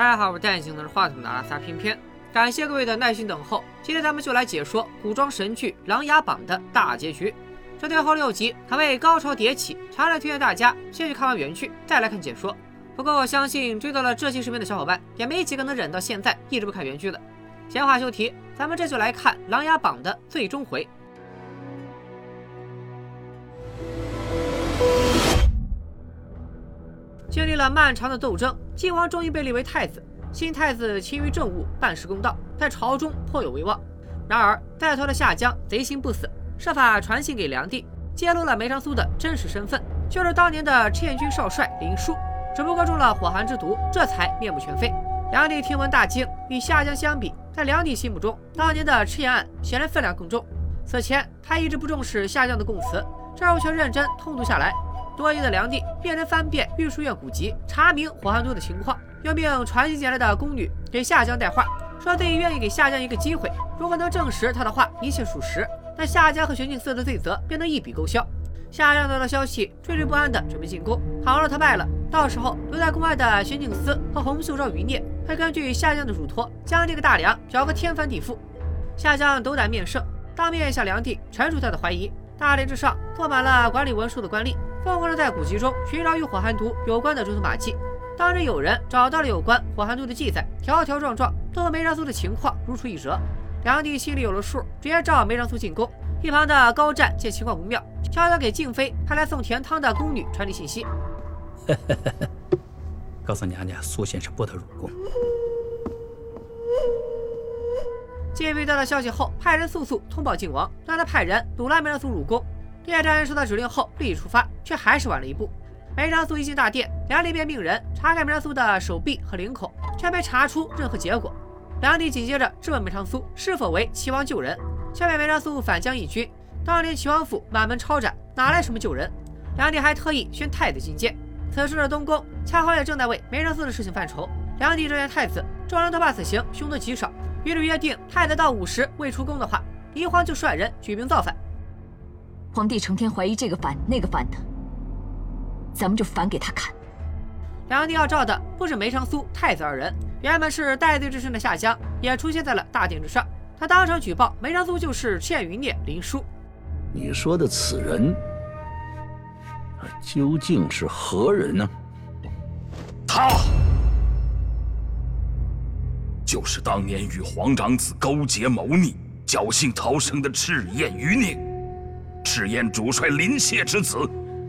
[0.00, 1.98] 大家好，我是戴眼镜拿着话筒的阿萨偏偏，
[2.32, 3.62] 感谢各位的耐心等候。
[3.82, 7.34] 今天咱们就来解说古装神剧《琅琊榜》的大结局。
[7.78, 12.56] 这最后六集可谓高潮迭起，强烈推荐大家先去看完原剧，再来看解说。
[12.96, 17.20] 不过我相信追到了这期视频的小伙伴，也没几个能忍到现在一直不看原剧的。
[17.68, 20.88] 闲话休提，咱们这就来看《琅琊榜》的最终回。
[27.30, 30.02] 经历了漫长的斗争，晋王终于被立为太子。
[30.32, 33.78] 新太子勤于政务，办事公道，在朝中颇有威望。
[34.26, 39.78] 然而，带头的夏江贼心不死，设法传信给梁帝，揭露了梅长苏的真实身份，
[40.08, 42.16] 就是当年的赤焰军少帅林殊。
[42.56, 44.90] 只不过中了火寒之毒，这才面目全非。
[45.30, 50.42] 梁帝听闻大惊，与夏江相比，在梁帝心目中，当年的赤焰案显然分量更重。
[50.86, 53.04] 此前他一直不重视夏江的供词，
[53.36, 54.72] 这儿却认真通读下来。
[55.20, 61.66] 多疑的梁帝便人翻遍御书院古籍，查明火寒都的情况，又命传信进来的宫女给夏江带话，
[62.02, 68.26] 说自己愿意给夏江一个机会，如果能证实他的话一切属实，那夏江和玄镜司的罪责便能一笔勾销。
[68.70, 70.98] 夏江得到消息，惴惴不安地准备进宫。
[71.22, 78.38] 倘若他败了，到时候留在宫外的玄镜司和洪秀昭余孽会根据夏江的嘱托，将这个大梁搅个天翻地覆。
[78.96, 80.02] 夏江斗胆面圣，
[80.34, 82.10] 当面向梁帝陈述他的怀疑。
[82.38, 84.56] 大殿之上坐满了管理文书的官吏。
[84.84, 87.76] 疯狂地在古籍中寻找与火寒毒有关的蛛丝马迹。
[88.16, 93.18] 当真有人找到了有关火寒毒的记载，条条状状都和梅长苏的情况如出一辙。
[93.64, 95.90] 梁帝心里有了数，直接召梅长苏进宫。
[96.22, 100.86] 一旁的高湛见情况不妙，悄悄给静妃派来送甜汤的宫女传递信息
[103.24, 104.90] ：“告诉娘娘，苏先生不得入宫。”
[108.34, 112.44] 静妃得到消息后，派人速速通报靖王，让他派人阻拦梅长苏入宫。
[112.90, 115.48] 列战收到指令后立即出发，却还是晚了一步。
[115.96, 121.32] 梅长苏一进大殿，梁帝便命人查看梅长苏的手臂和领口，却没查出任何结果。
[121.80, 124.58] 梁帝紧接着质问梅长苏是否为齐王救人，
[124.92, 126.28] 却被梅长苏反将一军。
[126.64, 129.08] 当年齐王府满门抄斩，哪来什么救人？
[129.56, 131.16] 梁帝还特意宣太子觐见。
[131.52, 134.28] 此时的东宫恰好也正在为梅长苏的事情犯愁。
[134.58, 137.10] 梁帝召见太子，众人都怕此行凶多吉少，
[137.44, 139.62] 于是约定太子到午时未出宫的话，
[139.94, 141.32] 离皇就率人举兵造反。
[142.52, 144.36] 皇帝成天怀疑这个反那个反的，
[145.72, 146.74] 咱们就反给他看。
[147.68, 153.24] 梁帝要召的不是梅长苏、太子二人，原本是戴罪之身的夏江也出现在了大殿之上。
[153.56, 156.24] 他当场举报梅长苏就是赤焰余孽林殊。
[156.92, 158.12] 你说的此人，
[159.78, 161.68] 他究竟是何人呢？
[163.06, 163.28] 他
[166.24, 168.96] 就是当年与皇长子勾结谋逆、
[169.26, 171.38] 侥幸逃生的赤焰余孽。
[172.24, 173.98] 赤焰主帅林谢之子，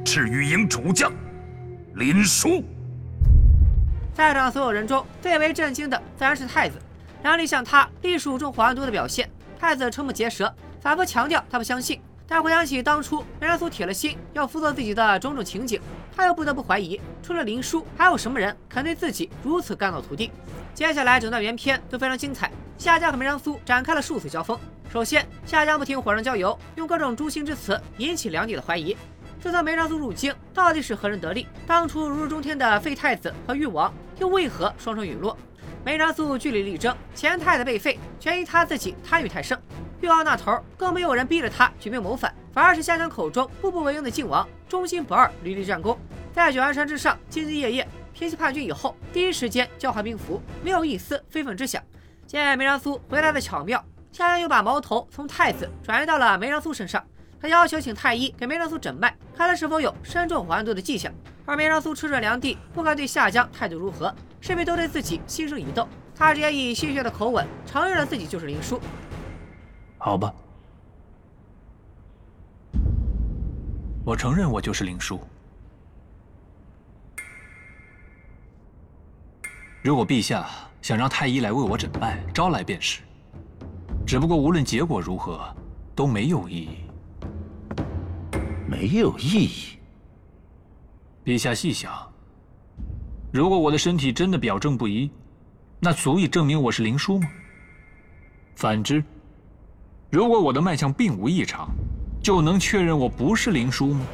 [0.05, 1.11] 赤羽营主将
[1.95, 2.63] 林殊。
[4.13, 6.77] 在场所有人中最为震惊的自然是太子。
[7.23, 12.01] 梁帝向他隶属中火寒毒的表现，太子瞠目结舌，反复强调他不相信。
[12.27, 15.81] 但回想起当初梅长苏铁了心要辅佐自己的种种情景，
[16.15, 20.31] 他又不得不怀疑，除了林殊，还有什么人肯对自己如此肝脑涂地？
[20.73, 24.57] 接下来整段原片都非常精彩，夏江和梅长苏展开了数次交锋。
[24.91, 28.93] 首先，夏江不听火上浇油，用各种诛心之词引起梁帝的怀疑。
[29.39, 31.47] 自从梅长苏入京，到底是何人得利？
[31.65, 35.37] 当初如日中天的废太子和誉王，又为何双双陨落？
[35.85, 39.57] 梅长苏据理力争，前太子被废，全因他自己贪欲太盛。
[40.01, 45.97] 誉王那头更没有人逼着他举兵谋反，反而是夏江口中步步为营的靖王，忠心不二，屡屡战功，
[46.33, 51.81] 在九安山之上兢兢业业，平息叛军以后，第一时间交还兵符，没有一丝非分之想。
[52.27, 53.81] 见梅长苏回来的巧妙。
[54.11, 57.01] 夏江又把矛头从太子转移到了梅长苏身上，
[57.39, 61.11] 他要求请太医给梅长苏诊脉，看他是否有身中火寒毒的迹象。
[61.45, 65.87] 而梅长苏吃准良地，不管对夏江态度如何，势必都对自己心生疑窦。
[66.13, 68.79] 他直接以戏谑的口吻承认了自己就是林殊。
[69.97, 70.33] 好吧，
[74.05, 75.19] 我承认我就是林殊。
[79.81, 80.47] 如果陛下
[80.81, 83.01] 想让太医来为我诊脉，招来便是。
[84.11, 85.39] 只不过无论结果如何，
[85.95, 86.79] 都没有意义。
[88.67, 89.79] 没有意义。
[91.23, 92.11] 陛下细想，
[93.31, 95.09] 如果我的身体真的表证不一，
[95.79, 97.29] 那足以证明我是灵枢吗？
[98.57, 99.01] 反之，
[100.09, 101.69] 如果我的脉象并无异常，
[102.21, 104.05] 就能确认我不是灵枢吗？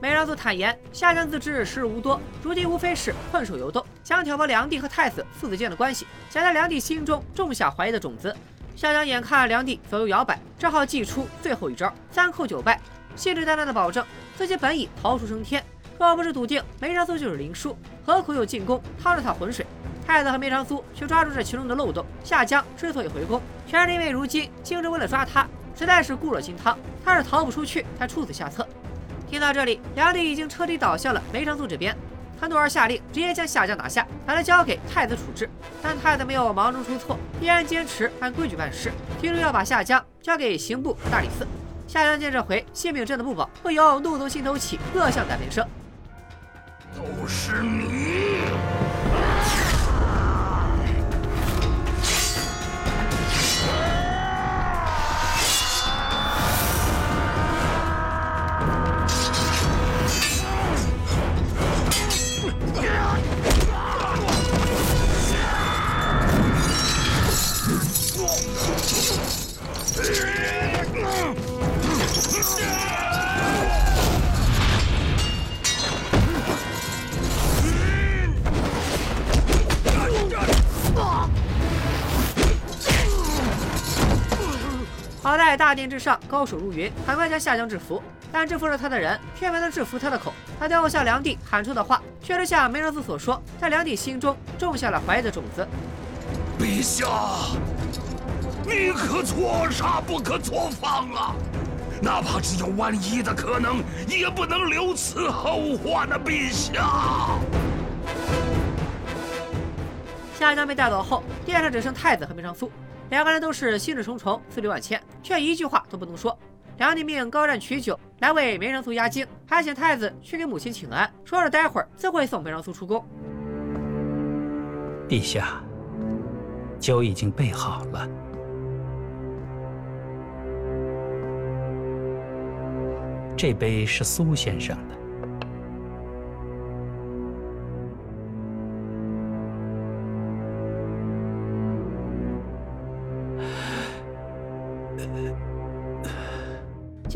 [0.00, 8.32] 梅长苏坦言，夏江自知时日无多，如今无非是困兽犹斗，想挑拨梁帝和太子父子间的关系，想在梁帝心中种下怀疑的种子。
[8.80, 12.80] 夏江眼看梁帝左右摇摆，只好祭出最后一招三叩九拜，
[13.14, 14.02] 信誓旦旦地保证
[14.38, 15.62] 自己本已逃出升天。
[15.98, 19.66] 若不是笃定梅长苏就是林殊，何苦又进宫趟着他浑水？
[20.06, 22.02] 太子和梅长苏却抓住这其中的漏洞。
[22.24, 25.46] 夏江之所以回宫，全是因为如今京师为了抓他，
[25.78, 28.66] 实在是固若金汤，他是逃不出去，才出此下策。
[29.28, 31.94] 听到这里，梁帝已经彻底倒向了梅长苏这边。
[32.40, 35.48] 他怒而下令，直接将夏江拿下，把他交给太子处置。
[35.82, 38.90] 但太子没有忙中出错，依然坚持按规矩办事，
[39.20, 41.46] 提出要把夏江交给刑部大理寺。
[41.86, 45.66] 夏江见这回性命真的不保，不由怒从心头起，恶向胆边生。
[46.96, 48.40] 都是你！
[86.00, 88.02] 上高手如云，很快将夏江制服。
[88.32, 90.32] 但制服了他的人却没能制服他的口。
[90.58, 95.66] 他最后向梁帝喊出的话，确实像梅长苏所说，在梁帝心中种下了怀疑的种子。
[96.58, 97.06] 陛下，
[98.64, 101.34] 你可错杀不可错放啊！
[102.00, 106.18] 哪怕只有万一的可能，也不能留此后患啊！
[106.24, 107.38] 陛下。
[110.38, 112.70] 夏江被带走后，殿上只剩太子和梅长苏。
[113.10, 116.36] 两个人都是心事重重，思虑万千，却一句话都不能说。
[116.78, 123.04] 梁帝命高湛取酒来为梅长苏压惊，还请太子去给母亲请安，说着待会儿自会送梅长苏出宫。
[125.08, 125.60] 陛下，
[126.78, 128.08] 酒已经备好了，
[133.36, 134.99] 这杯是苏先生的。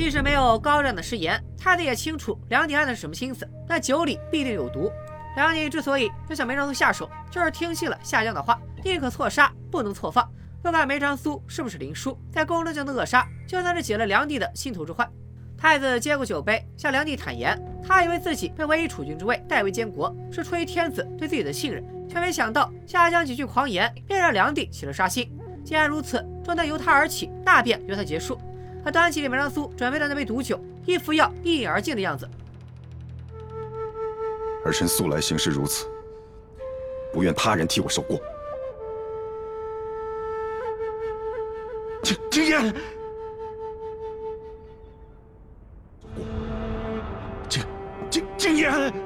[0.04, 3.48] 即使没有高湛的誓言，太子也清楚梁帝安的是什么心思。
[3.66, 4.92] 那酒里必定有毒。
[5.34, 10.30] 梁帝之所以要向梅长苏下手，就是听信了夏江的话，宁可错杀，不能错放。
[10.62, 15.10] 不管梅长苏是不是林殊，在宫中将他扼杀，就算是解了梁帝的心头之患。
[15.56, 25.34] 太子接过酒杯，向梁帝坦言，他以为自己被委以储君之位，代为监国，是出于天子对自己的信任，却没想到夏江几句狂言，便让梁帝起了杀心。
[25.64, 28.38] 既然如此，重担由他而起，大便由他结束。
[28.84, 32.28] 他端起给梅长苏准备的那杯毒酒，一副要一饮而尽的样子。
[34.64, 35.86] 儿臣素来行事如此，
[37.12, 38.20] 不愿他人替我受过。
[42.02, 42.74] 经经言，
[47.48, 47.64] 经
[48.10, 49.03] 经经言。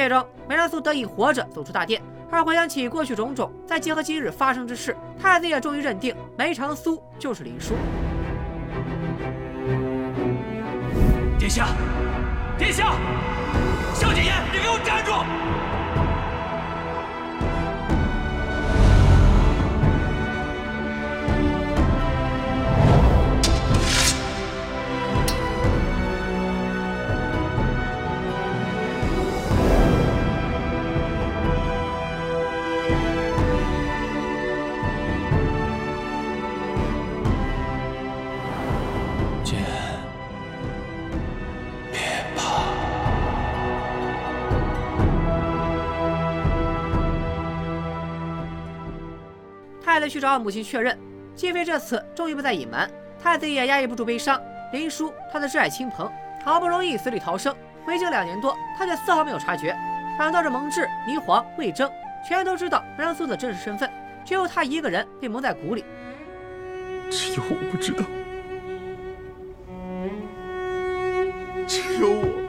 [0.00, 2.00] 最终，梅长苏得以活着走出大殿。
[2.30, 7.74] 而回想起过去种种，再结合今日发生之事，太子也终于认定梅长苏就是林殊。
[11.38, 11.66] 殿下，
[12.56, 12.94] 殿下，
[13.92, 15.49] 萧景琰，你给我站住！
[50.10, 50.98] 去找母亲确认，
[51.36, 52.90] 继妃这次终于不再隐瞒，
[53.22, 54.38] 太子也压抑不住悲伤。
[54.72, 56.10] 林殊，他的挚爱亲朋，
[56.44, 59.76] 好不容易死里逃生，回京两年多，他却丝毫没有察觉。
[60.18, 61.90] 反倒是蒙挚、霓凰、魏征，
[62.28, 63.88] 全都知道梅长苏的真实身份，
[64.24, 65.84] 只有他一个人被蒙在鼓里。
[67.10, 68.04] 只有我不知道，
[71.66, 72.40] 只有我。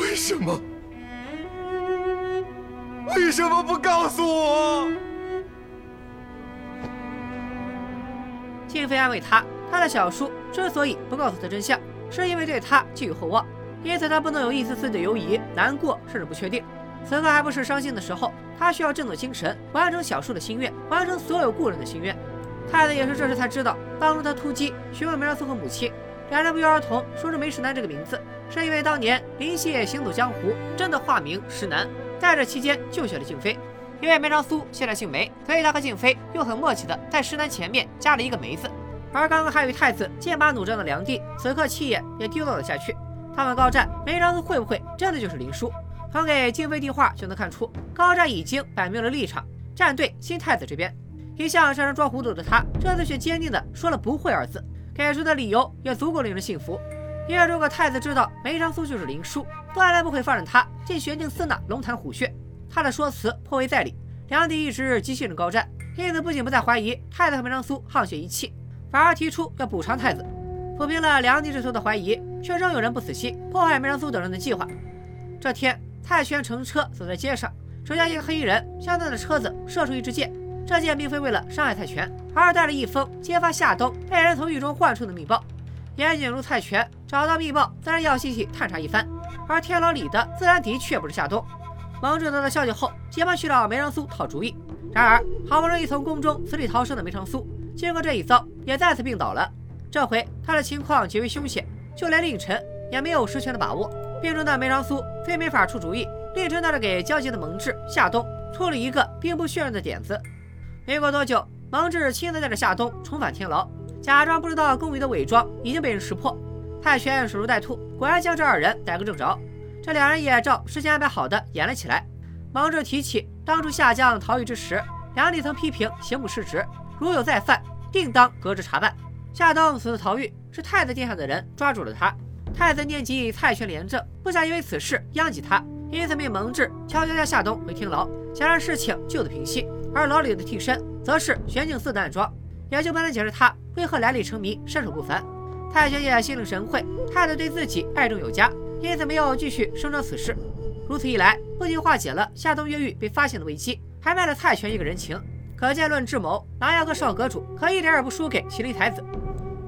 [0.00, 0.60] 为什么？
[3.36, 4.88] 为什么不告诉我？
[8.66, 11.78] 静妃安慰他，他的小叔之所以不告诉他真相，
[12.10, 13.44] 是因为对他寄予厚望，
[13.82, 16.64] 因此他不能有一丝丝的犹疑、难过，甚至不确定。
[17.04, 22.16] 此刻还不是伤心的时候，他需要振作精神，完成小叔的心愿，完成所有故人的心愿。
[22.72, 25.92] 太子也是这时才知道，当初他突击询问梅长苏和母亲，
[26.30, 31.86] 两人不约而同说出梅石南这个名字，是因为当年林夕也行走江湖，真的化名石南，
[32.18, 33.58] 在这期间救下了静妃。
[34.00, 38.70] 因为梅长苏现在姓梅，所以他和静妃又很默契的在石楠前面加了一个梅字。
[39.12, 42.94] 而刚刚还与太子剑拔弩张的梁帝，此刻气焰也低落了下去。
[43.34, 45.72] 他问高湛梅长苏会不会真的就是林殊？
[46.12, 49.44] 从给静妃递话就能看出，高湛已经摆明了立场，
[49.74, 50.94] 站队新太子这边。
[51.36, 54.62] 一向擅长装糊涂的他，这次却坚定的说了不会二字，
[54.94, 56.80] 给出的理由也足够令人信服。
[57.28, 59.46] 因为如果太子知道梅长苏就是林殊，
[59.76, 62.34] 断然不会放任他进玄镜寺那龙潭虎穴。
[62.70, 63.94] 他的说辞颇为在理。
[64.28, 65.68] 梁帝一直极信任高湛，
[65.98, 68.54] 因此不仅不再怀疑太子和梅长苏沆瀣一气，
[68.90, 70.24] 反而提出要补偿太子。
[70.78, 74.66] 抚平了梁帝之头的怀疑，却仍有人不死心，破坏梅长苏等人的计划。
[75.38, 77.52] 这天，泰拳乘车走在街上，
[77.84, 80.32] 只见一个黑衣人向他的车子射出一支箭。
[80.66, 85.44] 这箭并非为了伤害泰拳，而是带着一封揭发夏冬被人从狱中唤出的密报。
[85.96, 89.06] 严谨如泰拳，找到密报自然要细细探查一番。
[89.48, 91.44] 而天牢里的自然的确不是夏冬。
[92.02, 94.54] 蒙挚得到消息后，急忙去找梅长苏讨主意。
[94.92, 99.50] 然而，好不容易从宫中死里逃生的梅长苏，经过这一遭，也再次病倒了。
[99.90, 101.66] 这回他的情况极为凶险，
[101.96, 103.90] 就连令臣也没有十全的把握。
[104.20, 110.20] 病中的梅长苏非没法出主意，令臣倒是给焦急的蒙挚、夏冬出了一个兵不血刃的点子。
[110.86, 113.66] 没过多久，蒙挚亲自带着夏冬重返天牢，
[114.02, 116.36] 假装不知道宫女的伪装已经被人识破。
[116.86, 119.36] 蔡玄守株待兔，果然将这二人逮个正着。
[119.82, 122.06] 这两人也照事先安排好的演了起来。
[122.54, 124.80] 蒙挚提起当初下江逃狱之时，
[125.16, 126.64] 梁帝曾批评刑部失职，
[127.00, 128.96] 如有再犯，定当革职查办。
[129.34, 132.14] 夏冬此次逃狱，是太子殿下的人抓住了他。
[132.54, 139.66] 太子念及蔡玄廉政，不想因为此事殃及他，因此命蒙挚悄悄将夏冬回天牢，想让事情就此平息。
[139.92, 142.32] 而牢里的替身，则是玄镜寺的暗桩，
[142.70, 145.20] 也就不能解释他为何来历成谜、身手不凡。
[145.76, 150.34] 太玄也心领神会，太子对自己爱重有加，因此没有继续声张此事。
[150.88, 155.20] 如此一来，不仅化解了夏冬越狱被发现的危机，还卖了蔡玄一个人情。
[155.54, 159.04] 可见论智谋，狼牙阁少阁主可一点也不输给麒麟才子。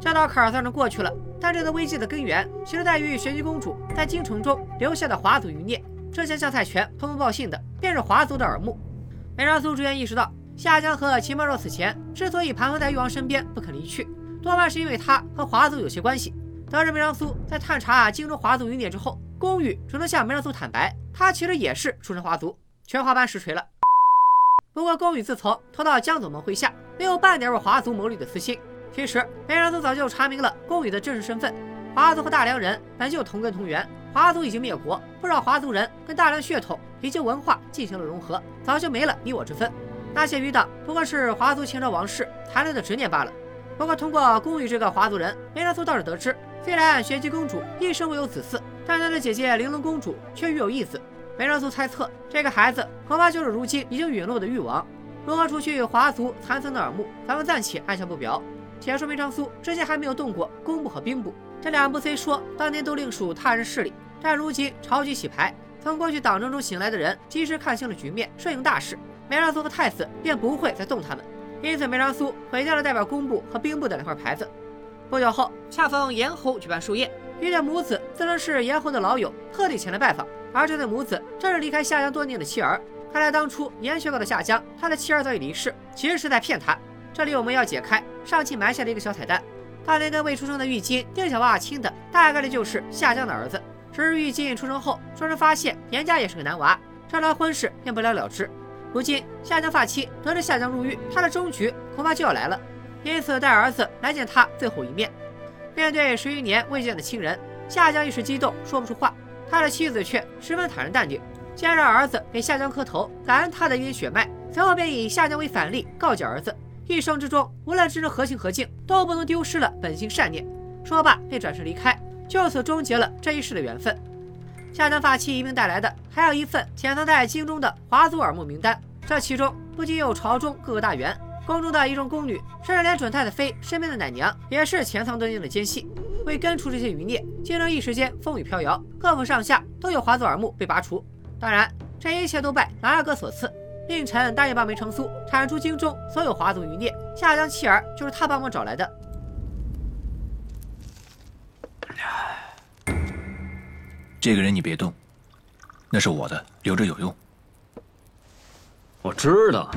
[0.01, 5.79] 这道坎算是过去了，但这个危机的根源，其实在于玄机公主在京城中留下的华族余孽。
[6.11, 8.79] 之前向蔡玄通风报信的，便是华族的耳目。
[9.37, 14.09] 梅长苏逐渐意识到，夏江和秦茂若此前之所以盘桓在誉王身边不肯离去，
[14.43, 16.35] 多半是因为他和华族有些关系。
[16.71, 23.65] 得知梅长苏在探查京中华族余孽之后，宫羽只能向梅长苏坦白，他其实也是出身华族，全华班实锤了。
[24.75, 28.59] 不过，宫羽自从投到江左盟麾下，没有半点为华族谋利的私心。
[28.93, 31.55] 其实，梅长苏早就查明了宫羽的真实身份，
[31.95, 33.89] 华族和大梁人本就同根同源。
[34.13, 39.71] 华族已经灭国，不少华族人跟大梁血统以及文化进行了融合，早就没了你我之分。
[40.15, 43.33] 那些余党不过是华族前朝王室残留的执念罢了。
[43.79, 51.01] 不过通过宫羽这个华族人，梅长苏倒是得知，虽然玄机公主一生未有子嗣，但她的姐姐玲珑公主却育有一子。
[51.39, 54.85] 梅长苏猜测，这个孩子恐怕就是如今已经陨落的誉王。
[55.25, 58.43] 如何除去华族残存的耳目，咱们暂且按下不表。
[58.81, 61.33] 且说梅长苏之前还没有动过工部和兵部。
[61.63, 71.25] 这两部虽说当年都另属他人势力，但如今朝局洗牌，从过去党争中醒来的人及时看清了局面，顺应大势，梅长苏和太子便不会再动他们。
[71.63, 74.49] 因此，梅长苏毁掉了代表工部和兵部的两块牌子。
[75.11, 77.11] 不久后，恰逢严侯举办寿宴，
[77.41, 80.27] 一对母子自称是严侯的老友，特地前来拜访。
[80.53, 82.81] 而这对母子正是离开夏江多年的妻儿。
[83.13, 86.79] 看来当初严学告的夏江，他的妻儿早已离世，其实是在骗他。
[87.13, 89.43] 这里我们要解开上期埋下的一个小彩蛋。
[89.85, 93.61] 当年跟未出生的玉金丁小娃亲的，大概率就是夏江的儿子。
[93.91, 98.49] 只是玉金出生后，众人发现严家也是个男娃，这桩婚事便不了了之。
[98.93, 102.59] 如今夏江发妻得知夏江入狱，他的终局恐怕就要来了，
[103.03, 105.11] 因此带儿子来见他最后一面。
[105.75, 109.15] 面对十余年未见的亲人，夏江一时激动说不出话，
[109.51, 111.21] 他的妻子却十分坦然淡定，
[111.55, 116.55] 先让儿子给夏江磕头，感恩他的一点血脉，随后便以夏江为反例告诫儿子。
[116.87, 120.47] 一生之中，无论之人何情何境，都不能丢失了本心善念。
[120.83, 121.95] 说罢，便转身离开，
[122.27, 123.95] 就此终结了这一世的缘分。
[124.73, 128.81] 夏江发妻一并带来的，还有一份潜藏在京中的华族耳目名单。
[129.07, 135.89] 这其中不仅有朝中各个大员、宫中的一众宫女，甚至连准太子妃身边的奶娘，也是潜藏多年的奸细。
[136.27, 141.05] 为根除这些余孽，京城一时间风雨飘摇，各府上下都有华族耳目被拔除。
[141.41, 143.51] 当然，这一切都拜琅琊阁所赐。
[143.89, 148.99] 令臣答应帮梅长苏铲除京中所有华族余孽，夏江妻儿就是他帮忙找来的。
[154.21, 154.93] 这个人你别动，
[155.91, 157.15] 那是我的，留着有用。
[159.01, 159.71] 我知道，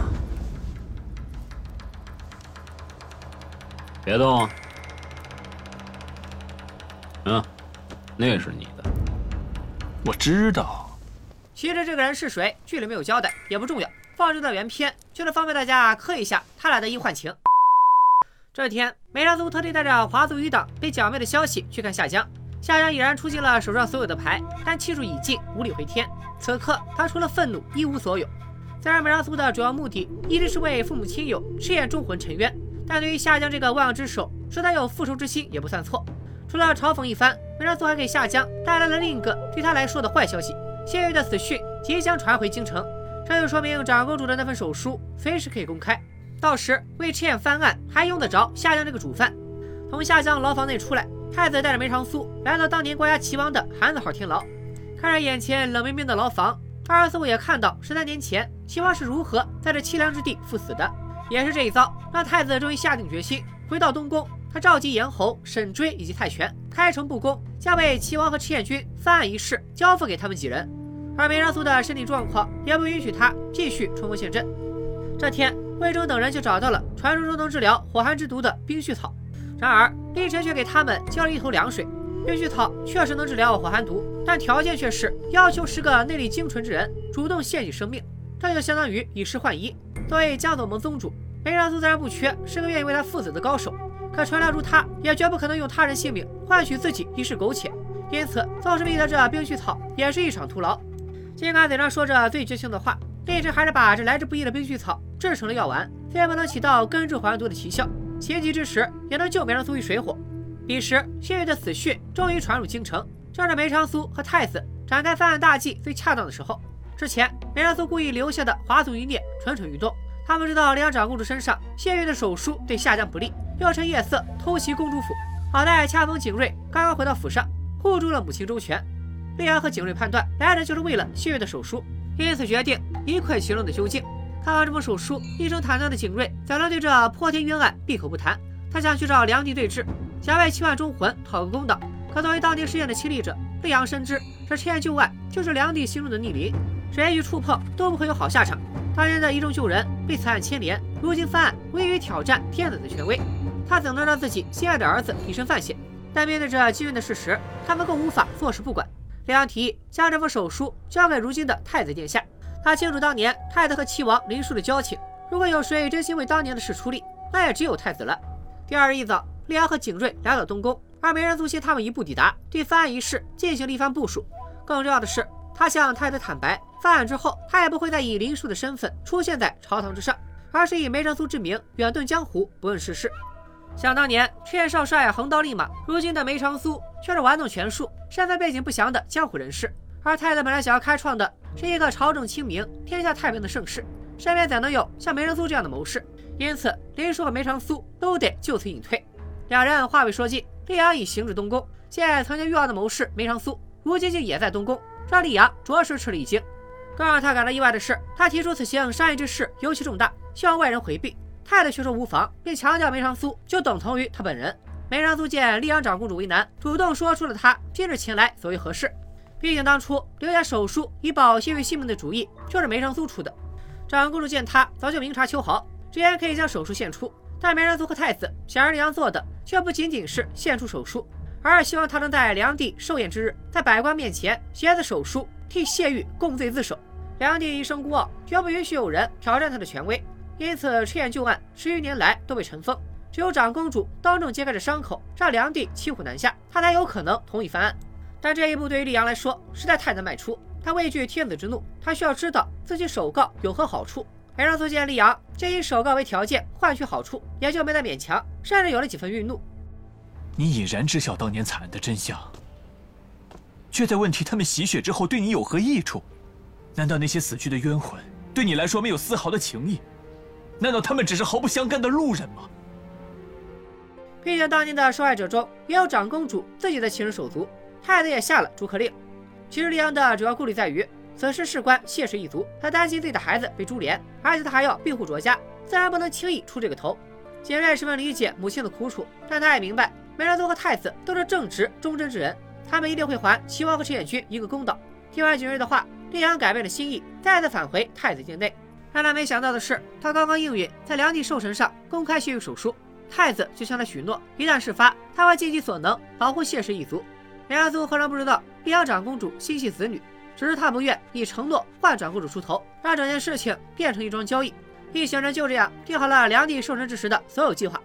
[4.03, 4.49] 别动。
[7.25, 7.41] 嗯，
[8.17, 8.83] 那是你的。
[10.03, 10.89] 我知道。
[11.53, 13.87] 其实这个人是谁，剧里没有交代，也不重要。
[14.15, 17.33] 放这段原片，就是方便大家磕一下他俩的医患情。
[18.51, 22.27] 这天，梅长苏特地带着华族余党被剿灭的消息去看夏江。
[22.61, 26.07] 夏江已然出尽了手上所有的牌，但气数已尽，无力回天。
[26.39, 28.27] 此刻他除了愤怒一无所有。
[28.81, 32.55] 虽然梅长苏的主要目的一直是为父母亲友赤焰忠魂沉冤，
[32.87, 36.05] 但对于夏江这个万恶之首，说他有复仇之心也不算错。
[36.47, 40.53] 除了嘲讽一番，梅长苏还给夏江带来了另一个对他来说的坏消息：
[40.85, 42.85] 谢玉的死讯即将传回京城。
[43.25, 45.99] 这就说明长公主的那份手书随时可以公开，
[46.39, 49.33] 到时为赤焰翻案还用得着夏江这个主犯。
[49.89, 51.07] 从夏江牢房内出来。
[51.33, 54.43] 太子带着梅长苏来到当年国家齐王的韩子号天牢，
[54.99, 60.91] 看着眼前冷冰冰的牢房，二似乎也看到十三年前齐王是如何在这凄凉之地赴死的。
[61.29, 64.27] 也是这一遭，让太子终于下定决心回到东宫。
[64.53, 70.69] 他召集严侯、沈追以及太权，开诚布公，将为齐王和赤焰军翻案一事交付给他们几人。
[71.17, 74.45] 而梅长苏的身体状况也不允许他继续冲锋陷阵。
[75.17, 79.13] 这天，魏征等人就找到了传说中能治疗火寒之毒的冰絮草。
[79.61, 81.87] 然而，李晨却给他们浇了一头凉水。
[82.25, 88.03] 冰絮草确实能治疗火寒毒，但条件却是要求十个内力精纯之人主动献祭生命，
[88.39, 89.75] 这就相当于以十换一。
[90.09, 91.13] 作为江左盟宗主，
[91.45, 93.71] 梅长苏自然不缺是个愿意为他赴死的高手，
[94.11, 97.71] 可传疗如他，也绝不可能用他人性命换取自己一世苟且。
[98.11, 100.79] 因此，纵使觅得这冰絮草，也是一场徒劳。
[101.35, 107.87] 尽管嘴上说着最绝情的话，李晨还是把这来之不易的冰絮草制成了药丸，虽然不能起到根治火寒毒的奇效。
[108.21, 110.15] 情急之时，也能救梅长苏于水火。
[110.67, 116.61] 彼时，谢玉的死讯终于传入京城，正是梅长苏和太子展开翻案大计最恰当的时候。
[116.95, 119.91] 之前，梅长苏故意留下的华族余孽蠢蠢欲动，
[120.25, 125.07] 他们知道丽阳长公主身上谢玉的手书对夏江不利，又趁夜色偷袭公主府。
[125.51, 127.49] 好在恰逢景睿刚刚回到府上，
[127.81, 128.79] 护住了母亲周全。
[129.39, 131.83] 丽阳和景睿判断来人就是为了谢玉的手书，
[132.19, 134.03] 因此决定一窥其中的究竟。
[134.43, 138.39] 看完这封手书，一声坦荡的景睿怎能对这破天冤案闭口不谈？
[138.71, 139.85] 他想去找梁帝对质，
[140.19, 141.79] 想为七万忠魂讨个公道。
[142.11, 146.53] 可作为当年事件的亲历者，厉阳深知这赤焰旧案就是梁帝心中的逆鳞，
[146.91, 148.59] 谁去触碰都不会有好下场。
[148.95, 153.21] 当年的一众旧人被此案牵连，如今翻案无异于挑战天子的权威，
[153.69, 155.77] 他怎能让自己心爱的儿子以身犯险？
[156.13, 158.85] 但面对这惊人的事实，他们更无法坐视不管。
[159.27, 162.21] 厉阳提议将这封手书交给如今的太子殿下。
[162.63, 164.97] 他清楚当年太子和齐王林殊的交情，
[165.29, 168.17] 如果有谁真心为当年的事出力，那也只有太子了。
[168.67, 174.25] 第二日一早，李阳和景睿来到东宫，而梅人祖先他们一步抵达，对翻案一事进行了一番部署。
[174.65, 180.15] 更重要的是，他向太子坦白，翻案之后，他也不会再以林殊的身份出现在朝堂之上，
[180.51, 183.11] 而是以梅长苏之名远遁江湖，不问世事。
[183.75, 189.73] 想当年，劝少帅横刀立马，如今的梅长苏却是玩弄权术，身份背景不详的江湖人士。
[190.03, 191.33] 而太子本来想要开创的。
[191.53, 193.85] 是一个朝政清明、天下太平的盛世，
[194.17, 196.01] 身边怎能有像梅长苏这样的谋士？
[196.39, 199.05] 因此，林殊和梅长苏都得就此隐退。
[199.49, 206.41] 两人话未说尽，厉阳已行至东宫，见曾经遇到的谋士梅长苏，如今竟也在东宫，让厉阳着实吃了一惊。
[206.95, 211.17] 更让他感到意外的是，他提出此行商议之事尤其重大，希望外人回避。
[211.43, 214.57] 太子却说无妨，并强调梅长苏就等同于他本人。
[214.89, 218.89] 梅长苏见厉阳长公主为难，主动说出了他今日前来所为何事。
[219.41, 223.33] 毕竟当初留下手书以保谢玉性命的主意就是梅长苏出的。
[223.87, 227.11] 长公主见他早就明察秋毫，直言可以将手书献出。
[227.39, 231.05] 但梅长苏和太子想让良做的却不仅仅是献出手书，
[231.41, 236.77] 而是希望他能在梁帝寿宴之日，在百官面前携子手书替谢玉供罪自首。
[237.17, 240.01] 梁帝一生孤傲，绝不允许有人挑战他的权威，
[240.37, 242.77] 因此赤焰旧案十余年来都被尘封。
[243.11, 247.75] 只有长公主当众揭开这伤口，让梁帝骑虎难下，他才有可能同意翻案。
[248.21, 250.37] 但这一步对于李阳来说实在太难迈出。
[250.63, 254.05] 他畏惧天子之怒，他需要知道自己首告有何好处。
[254.37, 259.41] 而让苏见李阳借以首告为条件换取好处，也就没再勉强，甚至有了几分愠怒。
[260.37, 262.17] 你已然知晓当年惨案的真相，
[263.71, 266.01] 却在问题他们洗血之后对你有何益处？
[266.75, 267.99] 难道那些死去的冤魂
[268.33, 269.81] 对你来说没有丝毫的情谊？
[270.59, 272.43] 难道他们只是毫不相干的路人吗？
[274.23, 277.47] 毕竟当年的受害者中也有长公主自己的亲人手足。
[277.81, 278.91] 太子也下了逐客令。
[279.49, 286.97] 其实李阳的主要顾虑在于，此事事关谢氏一族，他担心自己的孩子被株连，而且他还要庇护卓家，自然不能轻易出这个头。
[287.43, 292.35] 景睿十分理解母亲的苦楚，但他也明白梅长苏和太子都是正直忠贞之人，
[292.69, 294.79] 他们一定会还齐王和赤焰军一个公道。
[295.11, 298.55] 听完景睿的话，李阳改变了心意，再次返回太子境内。
[298.93, 302.75] 让他没想到的是，他刚刚应允在梁帝寿辰上公开谢玉手书，
[303.09, 307.03] 太子就向他许诺，一旦事发，他会尽其所能保护谢氏一族。
[307.51, 310.01] 梅长苏何尝不知道丽阳长公主心系子女，
[310.37, 314.53] 只是他不愿以承诺换长公主出头，让整件事情变成一桩交易。
[314.93, 317.77] 一行人就这样定好了梁帝寿辰之时的所有计划。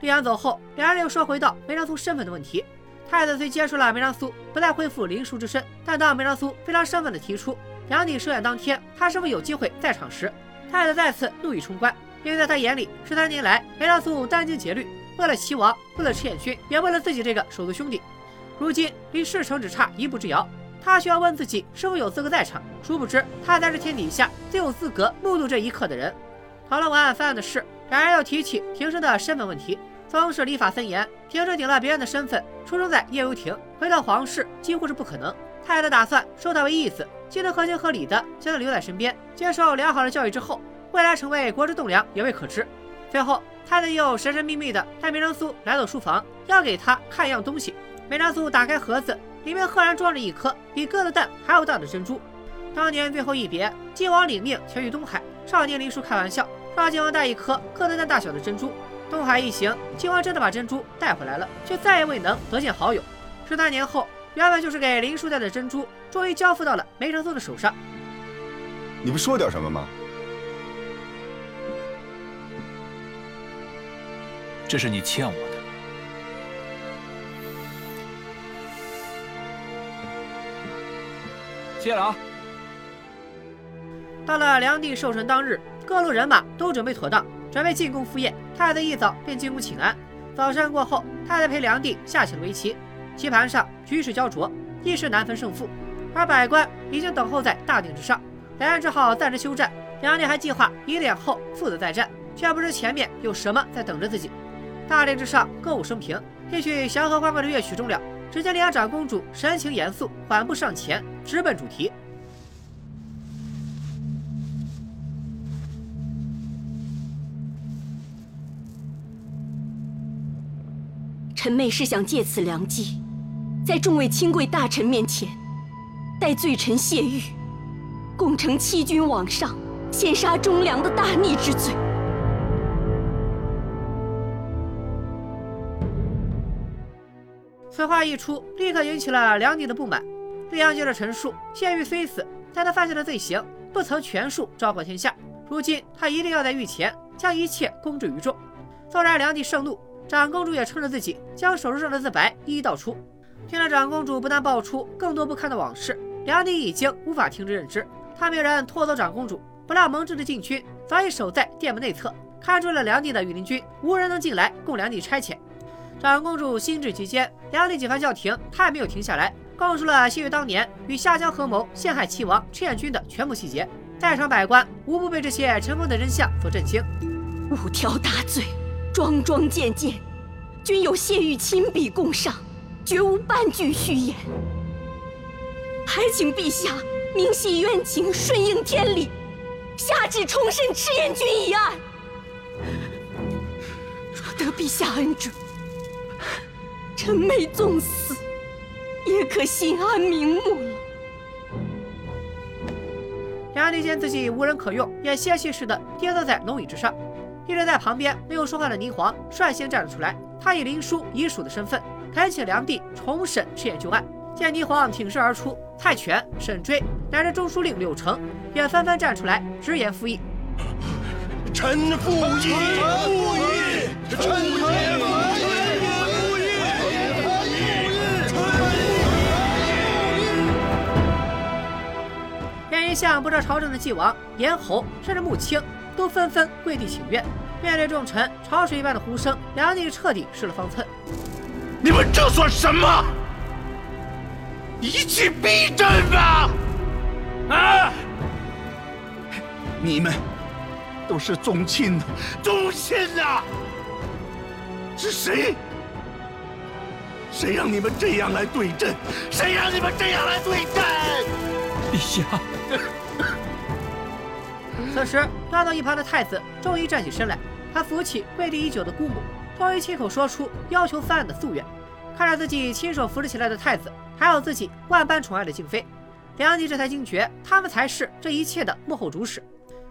[0.00, 2.62] 丽阳走后，两人又说回到梅长苏身份的问题。
[3.10, 7.56] 太子虽接受了梅长苏不再恢复灵书之身，但当梅长苏非常生分地提出
[7.88, 10.30] 梁帝寿宴当天他是否有机会在场时，
[10.70, 14.86] 太子再次怒意冲冠，因为在他眼里十三年来梅长苏殚精竭虑，
[15.16, 18.02] 为了齐王，为了赤焰军，也为了自己这个手足兄弟。
[18.60, 20.46] 如今离事成只差一步之遥，
[20.84, 22.62] 他需要问自己是否有资格在场。
[22.82, 26.14] 殊不知他才是天底下最有资格目睹这一刻的人。
[26.68, 29.78] 讨论完犯案的事，两人又提起庭生的身份问题。
[30.06, 35.34] 宗室礼法森严，庭生顶了别人的身份，出生在夜游亭，回到皇室几乎是不可能。
[35.64, 40.60] 太子打算收他为义子，既能合情合理的将他留在身边，接受良好的教育之后，
[40.92, 42.66] 未来成为国之栋梁也未可知。
[43.10, 47.74] 最后，太子又神神秘秘的带梅长苏来到书房，要给他看一样东西。
[48.10, 52.20] 梅长苏打开盒子，里面赫然装着一颗比鸽子蛋还要大的珍珠。
[52.74, 56.44] 当年最后一别，晋王领命前去东海，少年林叔开玩笑，
[56.76, 58.72] 让晋王带一颗鸽子蛋大小的珍珠。
[59.08, 63.00] 东海一行，晋王真的把珍珠带回来了，却再也未能得见好友。
[63.48, 67.72] 十三年后，原本就是给林叔带的珍珠，终于交付到了梅长苏的手上。
[69.04, 69.86] 你不说点什么吗？
[74.66, 75.49] 这是你欠我的。
[81.80, 82.16] 谢了啊！
[84.26, 87.24] 到了梁帝寿辰当日，各路人马都准备妥当。
[87.50, 89.96] 准备进宫赴宴，太子一早便进宫请安。
[90.36, 92.76] 早膳过后，太子陪梁帝下起了围棋，
[93.16, 94.48] 棋盘上局势焦灼，
[94.84, 95.68] 一时难分胜负。
[96.14, 98.20] 而百官已经等候在大殿之上，
[98.58, 99.72] 两人只好暂时休战。
[100.00, 104.30] 梁帝还计划一两后父子再战，却不知前面有什么在等着自己。
[104.86, 111.90] 大殿之上歌舞升平，一曲祥和欢快的乐曲终了，只见两长公主神情严肃，缓步上前，直奔主题。
[121.34, 123.02] 臣妹是想借此良机，
[123.66, 125.26] 在众位亲贵大臣面前，
[126.20, 127.22] 代罪臣谢玉，
[128.16, 129.56] 共承欺君罔上、
[129.90, 131.74] 陷杀忠良的大逆之罪。
[137.70, 140.04] 此话一出，立刻引起了梁帝的不满。
[140.50, 145.14] 丽阳接着陈述：谢玉虽死，但他犯下的罪行不曾全数昭告天下。
[145.48, 148.36] 如今他一定要在御前将一切公之于众。
[148.88, 149.78] 纵然梁帝盛怒。
[150.08, 152.96] 长公主也撑着自己，将手术上的自白一一道出。
[153.46, 157.86] 听了长公主不但爆出更多不堪的往事，梁帝已经无法停止认知。
[158.18, 165.38] 他命人拖走长公主，不料蒙挚的禁军早已守在殿门内侧，看出了梁帝的御林军无人能进来供梁帝差遣。
[166.00, 173.68] 长公主心智极坚，梁帝几番叫停，她也没有停下来，供述了谢玉当年与夏江合谋陷害齐王赤焰军的全部细节。
[173.98, 176.82] 在场百官无不被这些尘封的真相所震惊。
[177.50, 178.44] 五条大罪。
[178.92, 179.94] 桩桩件件，
[180.64, 182.34] 均有谢玉亲笔供上，
[182.84, 184.16] 绝无半句虚言。
[185.86, 186.76] 还请陛下
[187.14, 189.08] 明晰冤情，顺应天理，
[189.76, 191.74] 下旨重审赤焰军一案。
[194.12, 195.32] 若得陛下恩准，
[197.02, 198.14] 臣妹纵死，
[199.06, 200.76] 也可心安瞑目了。
[203.54, 206.94] 梁帝见自己无人可用，也歇息似的跌坐在龙椅之上。
[207.46, 211.82] 一直在旁边没有说话的霓凰率先站了出来，他以林叔遗属的身份
[212.14, 214.04] 恳请梁帝重审赤焰旧案。
[214.36, 218.20] 见霓凰挺身而出，蔡权、沈追乃至中书令柳成
[218.52, 220.20] 也纷纷站出来直言附议。
[221.54, 224.20] 臣附议，臣附议，臣
[224.52, 225.19] 附议，
[232.90, 235.62] 一向不知朝政的纪王、严侯，甚至穆青。
[235.96, 237.22] 都纷纷跪地请愿，
[237.62, 240.86] 面对众臣潮水一般的呼声，梁帝彻底失了方寸。
[241.82, 243.04] 你们这算什么？
[244.80, 246.48] 一气逼朕吧！
[247.50, 247.92] 啊！
[249.82, 250.12] 你们
[251.06, 252.00] 都是宗亲，
[252.42, 253.44] 宗亲啊！
[254.96, 255.54] 是谁？
[257.30, 258.94] 谁让你们这样来对朕？
[259.30, 260.82] 谁让你们这样来对朕？
[261.92, 262.24] 陛下。
[264.94, 267.38] 此时，端坐一旁的太子终于站起身来，
[267.72, 269.14] 他扶起跪地已久的姑母，
[269.58, 271.64] 终于亲口说出要求翻案的夙愿。
[272.16, 275.84] 看着自己亲手扶持起来的太子，还有自己万般宠爱的静妃，
[276.36, 279.42] 梁帝这才惊觉，他们才是这一切的幕后主使。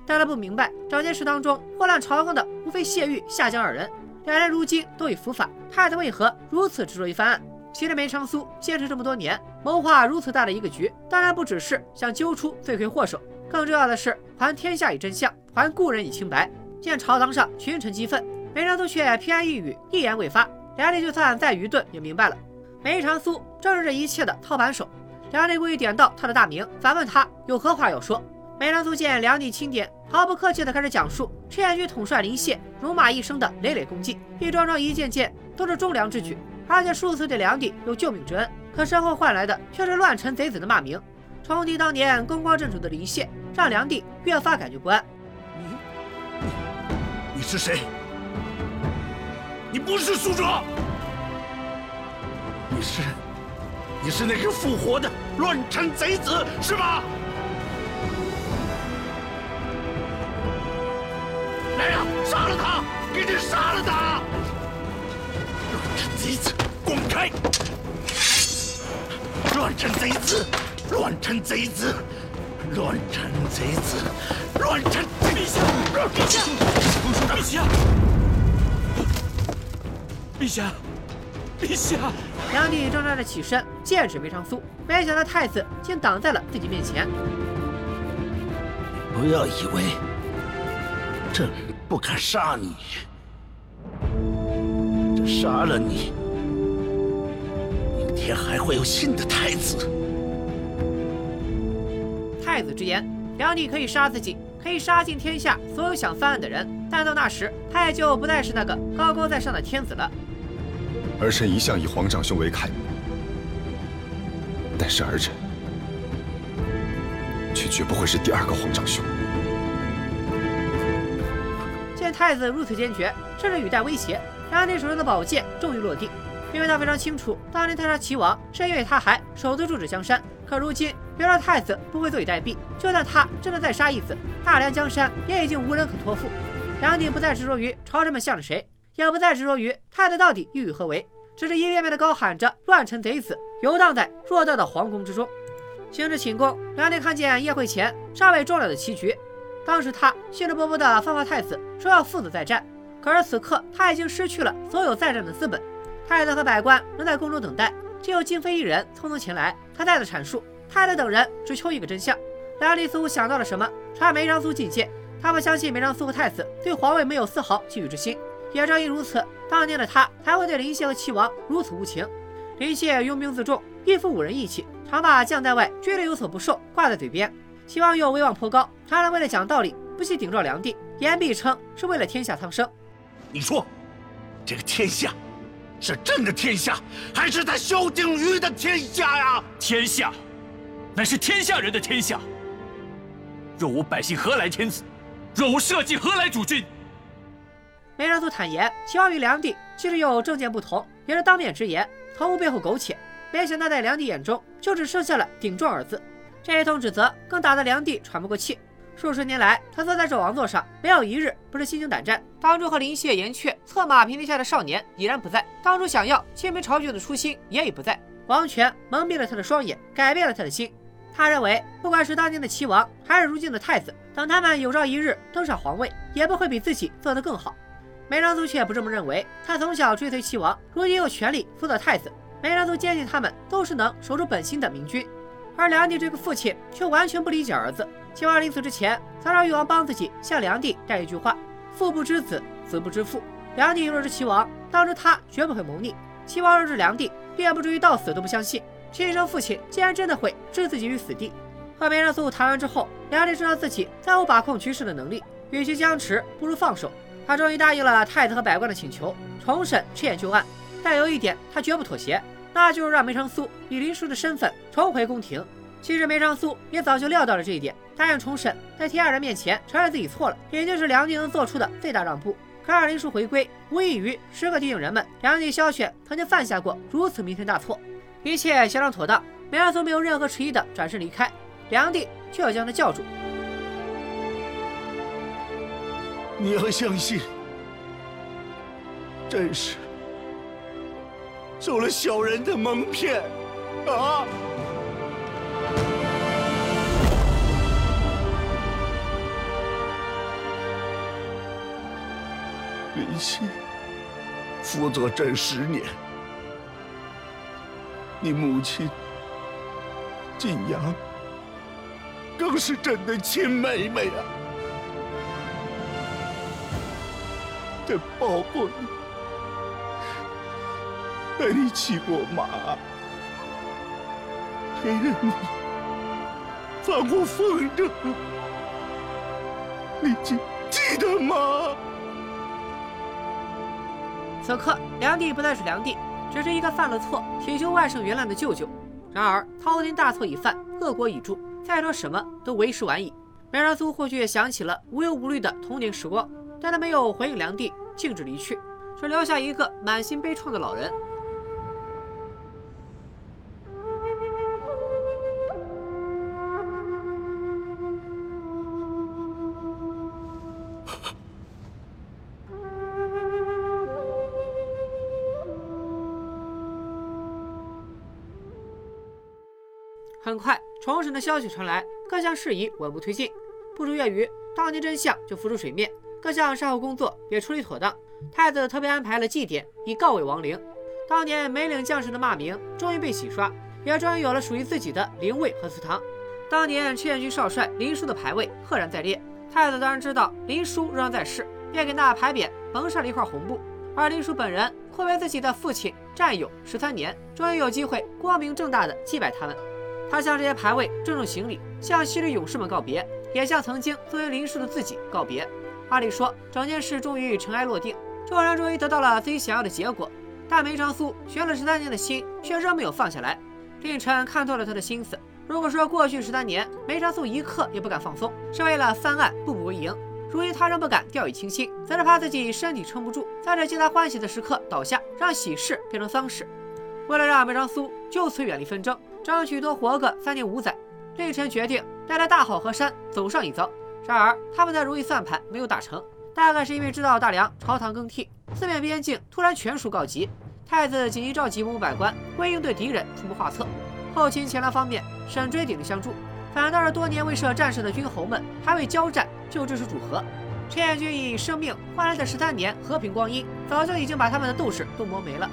[0.06, 3.90] 但他不明白，整件事当中祸乱朝纲的，无非谢玉、夏江二人，
[4.26, 7.42] 两人如今都已伏法，太子为何如此执着于翻案？
[7.72, 16.50] 其实梅长苏坚持这么多年，谋划如此大的一个局，当然不只是想揪出罪魁祸首，更重要的是还天下以真相，还故人以清白。
[16.82, 20.50] 见朝堂上群臣激愤，梅长苏却偏安一隅，一言未发。
[20.78, 22.38] 梁帝就算再愚钝，也明白了，
[22.82, 24.88] 梅长苏正是这一切的操盘手。
[25.32, 28.22] 梁帝故意点到他的大名，反问他有何话要说。
[28.60, 36.38] 梅长苏见梁帝钦点，毫不客气地开始讲述赤焰军统帅林谢戎马一生的累累功绩，一桩桩一件件都是忠良之举，
[36.70, 38.50] 而且数次对梁帝有救命之恩。
[38.74, 41.02] 可身后换来的却是乱臣贼子的骂名，
[41.44, 45.04] 重提当年功光震主的林谢，让梁帝越发感觉不安。
[45.58, 45.76] 你
[47.36, 47.82] 你是谁？
[49.72, 50.64] 你不是苏哲，
[52.70, 53.02] 你是，
[54.02, 57.04] 你是那个复活的乱臣贼子，是吗？
[61.78, 62.84] 来人，杀了他！
[63.14, 64.22] 给你杀了他！
[66.18, 67.30] 贼子，滚开！
[69.56, 70.46] 乱臣贼子，
[70.92, 71.94] 乱臣贼子，
[72.76, 73.98] 乱臣贼子，
[74.60, 75.04] 乱臣！
[75.22, 75.62] 陛下，
[76.10, 76.44] 陛下，
[77.30, 77.64] 陛下，
[80.40, 80.72] 陛下，
[81.62, 81.98] 陛下！
[82.52, 87.08] 梁帝挣扎着起身，剑指梅长苏，没想到太子竟挡在了自己面前。
[89.14, 89.84] 不要以为
[91.34, 91.50] 朕
[91.88, 92.76] 不敢杀你，
[95.30, 96.12] 杀了你，
[97.96, 99.88] 明天还会有新的太子。
[102.44, 110.12] 太子之言，梁帝可以杀自己，可以杀尽天下所有想翻案的人，但到那时，他也就不再是那个高高在上的天子了。
[111.22, 112.74] 儿臣一向以皇长兄为楷模，
[114.80, 115.32] 但是儿臣
[117.54, 119.06] 却绝不会是第二个皇长兄。
[121.96, 124.20] 见太子如此坚决，甚至语带威胁，
[124.52, 126.10] 梁帝手中的宝剑终于落地，
[126.54, 136.28] 因为他非常清楚，当年他杀齐王是因为他还守得住这江山，可如今别说太子不会坐以待毙，就算他真的再杀一子，大梁江山也已经无人可托付。
[136.82, 138.68] 梁帝不再执着于朝臣们向着谁。
[138.96, 141.08] 也不再执着于太子到底意欲何为，
[141.38, 145.26] 只是一遍遍的高喊着“乱臣贼子”，游荡在偌大的皇宫之中。
[145.90, 149.16] 行至寝宫，梁帝看见宴会前尚未终了的棋局，
[149.66, 152.62] 当时他兴致勃勃地放话太子说要父子再战，
[153.02, 155.62] 可是此刻他已经失去了所有再战的资本。
[156.08, 159.56] 太子和百官仍在宫中等待，只有静妃一人匆匆前来。
[159.76, 162.18] 他再次阐述，太子等人只求一个真相。
[162.60, 164.90] 梁帝似乎想到了什么，传梅长苏觐见。
[165.22, 168.18] 他不相信梅长苏和太子对皇位没有丝毫觊觎之心。
[168.52, 172.08] 也正因如此，当年的他才会对林谢和齐王如此无情。
[172.58, 177.32] 林谢拥兵自重，一副武人义气，常把将在外，军令有所不受挂在嘴边。
[177.68, 182.68] 齐王又威望颇高，常常为了讲道理，不惜顶撞梁帝，言必称是为了天下苍生。
[183.32, 183.66] 你说，
[184.46, 185.14] 这个天下
[185.80, 186.80] 是朕的天下，
[187.14, 189.44] 还是他萧景瑜的天下呀？
[189.60, 190.12] 天下，
[190.96, 192.20] 乃是天下人的天下。
[193.58, 194.84] 若无百姓，何来天子？
[195.36, 196.66] 若无社稷，何来主君？
[197.98, 201.88] 梅长苏坦言，齐王与梁帝即使有政见不同，也是当面直言，
[202.18, 202.98] 从无背后苟且。
[203.32, 206.02] 没想到在梁帝眼中，就只剩下了顶撞二字。
[206.42, 208.58] 这一通指责，更打得梁帝喘不过气。
[209.00, 212.22] 数十年来，他坐在这王座上，没有一日不是心惊胆战。
[212.38, 217.98] 当初和林谢、颜阙策马平天下的少年已然不在，当初想要清平朝局的初心也已不在。
[218.28, 220.74] 王权蒙蔽了他的双眼，改变了他的心。
[221.16, 227.56] 他认为，不管是当年的齐王，还是如今的太子，等他们有朝一日登上皇位，也不会比自己做得更好。
[228.10, 232.12] 梅长苏却不这么认为，他从小追随齐王，如今有权力辅佐太子。
[232.44, 235.08] 梅长苏坚信他们都是能守住本心的明君，
[235.56, 237.88] 而梁帝这个父亲却完全不理解儿子。
[238.20, 241.38] 齐王临死之前，曾让誉王帮自己向梁帝带一句话
[241.72, 243.24] ：“父不知子，子不知父。”
[243.56, 245.94] 梁帝若是齐王，当知他绝不会谋逆；
[246.26, 251.32] 齐王若是梁帝，便不至于到死都不相信亲生父亲竟然真的会置自己于死地。
[251.80, 256.92] 和梅长苏谈完之后，梁帝知道自己再无把控局势的能力，与其僵持，不如放手。
[257.26, 260.46] 他终于答应了太子和百官的请求，重审赤焰旧案。
[260.84, 262.22] 但有一点，他绝不妥协，
[262.54, 265.42] 那就是让梅长苏以林殊的身份重回宫廷。
[265.82, 272.34] 其实梅长苏也早就料到了这一点，答应重审，在天下人面前承认自己错了，也就是梁帝能做出的最大让步。
[272.66, 277.78] 可二林叔回归，无异于时刻提醒人们，梁帝萧雪曾经犯下过如此弥天大错。
[278.24, 281.30] 一切协商妥当，梅长苏没有任何迟疑的转身离开，
[281.72, 283.02] 梁帝却要将他叫住。
[286.38, 287.20] 你要相信，
[289.28, 289.76] 朕是
[291.60, 293.22] 受了小人的蒙骗，
[293.86, 294.24] 啊！
[302.96, 303.42] 林希
[304.64, 305.84] 辅佐朕十年，
[308.20, 308.90] 你母亲
[310.38, 310.94] 晋阳
[312.38, 314.20] 更是朕的亲妹妹啊！
[317.88, 318.88] 朕抱过你，
[321.38, 322.76] 带你骑过马，
[324.82, 325.32] 陪着你
[326.84, 327.90] 放过风筝，
[330.02, 330.38] 你记
[330.70, 331.76] 记得吗？
[334.50, 335.96] 此刻，梁帝不再是梁帝，
[336.34, 338.68] 只是一个犯了错、请求外甥原谅的舅舅。
[339.14, 343.14] 然而，滔天大错已犯，恶果已铸，再说什么都为时晚矣。
[343.52, 346.28] 梅长苏或许也想起了无忧无虑的童年时光，
[346.60, 348.58] 但他没有回应梁帝，径直离去，
[349.00, 350.92] 只留下一个满心悲怆的老人。
[370.30, 373.32] 很快，重审的消息传来，各项事宜稳步推进。
[373.76, 377.92] 不出月余，当年真相就浮出水面，各项善后工作也处理妥当。
[378.32, 380.60] 太子特别安排了祭典，以告慰亡灵。
[381.08, 383.52] 当年梅岭将士的骂名终于被洗刷，
[383.84, 386.00] 也终于有了属于自己的灵位和祠堂。
[386.48, 389.20] 当年赤焰军少帅林殊的牌位赫然在列。
[389.52, 393.60] 太子当然知道林殊仍然在世，便给那牌匾蒙上了一块红布。
[393.96, 399.56] 而林殊本人阔为自己的父亲战友十三年，终于有机会光明正大的祭拜他们。
[400.10, 405.48] 他向这些牌位郑重行礼，向昔日勇士们告别，也向曾经作为林殊的自己告别。
[405.90, 407.96] 按理说，整件事终于尘埃落定，
[408.28, 410.10] 众人终于得到了自己想要的结果。
[410.48, 413.38] 但梅长苏悬了十三年的心却仍没有放下来。
[413.82, 415.18] 令臣看透了他的心思。
[415.48, 419.96] 如果说过去十三年梅长苏一刻也不敢放松，是为了翻案步步为营，
[420.30, 426.48] 如今他仍不敢掉以轻心，则是怕自己身体撑不住，在这皆大欢喜的时刻倒下，让喜事变成丧事。
[427.08, 428.96] 为了让梅长苏就此远离纷争。
[429.30, 430.76] 争取多活个三年五载，
[431.18, 433.70] 令臣决定带着大好河山走上一遭。
[434.08, 440.28] 然而，他们的如意算盘没有打成，大概是因为知道大梁朝堂更替，四面边境突然全数告急，
[440.68, 443.68] 太子紧急召集文武百官，为应对敌人出谋划策。
[444.16, 446.12] 后勤前粮方面，沈追鼎力相助，
[446.52, 450.24] 反倒是多年未设战事的军侯们还未交战就支持主和。
[450.72, 455.48] 陈彦军以生命换来的十三年和平光阴，早就已经把他们的斗志都磨没了。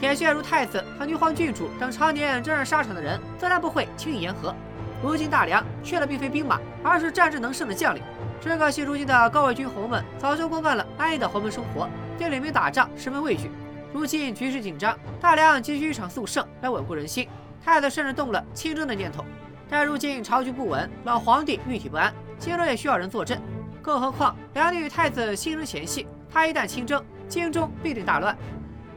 [0.00, 4.54] 铁血如太子和女皇郡主等常年征战沙场的人，自然不会轻易言和。
[5.02, 8.02] 如今大梁缺的并非兵马，而是战争能胜的将领。
[8.40, 13.50] 只可惜如今的高位军侯们早就过惯了安逸的豪门生活，对领兵打仗十分畏惧。
[13.92, 17.28] 如今局势紧张，大梁急需一场速胜来稳固人心。
[17.64, 19.24] 太子甚至动了亲征的念头。
[19.68, 23.40] 但如今朝局不稳，老皇帝郁体不安，荆州也需要人坐镇。
[23.82, 28.36] 更何况梁帝与太子新争嫌隙，他一旦亲征，荆州必定大乱。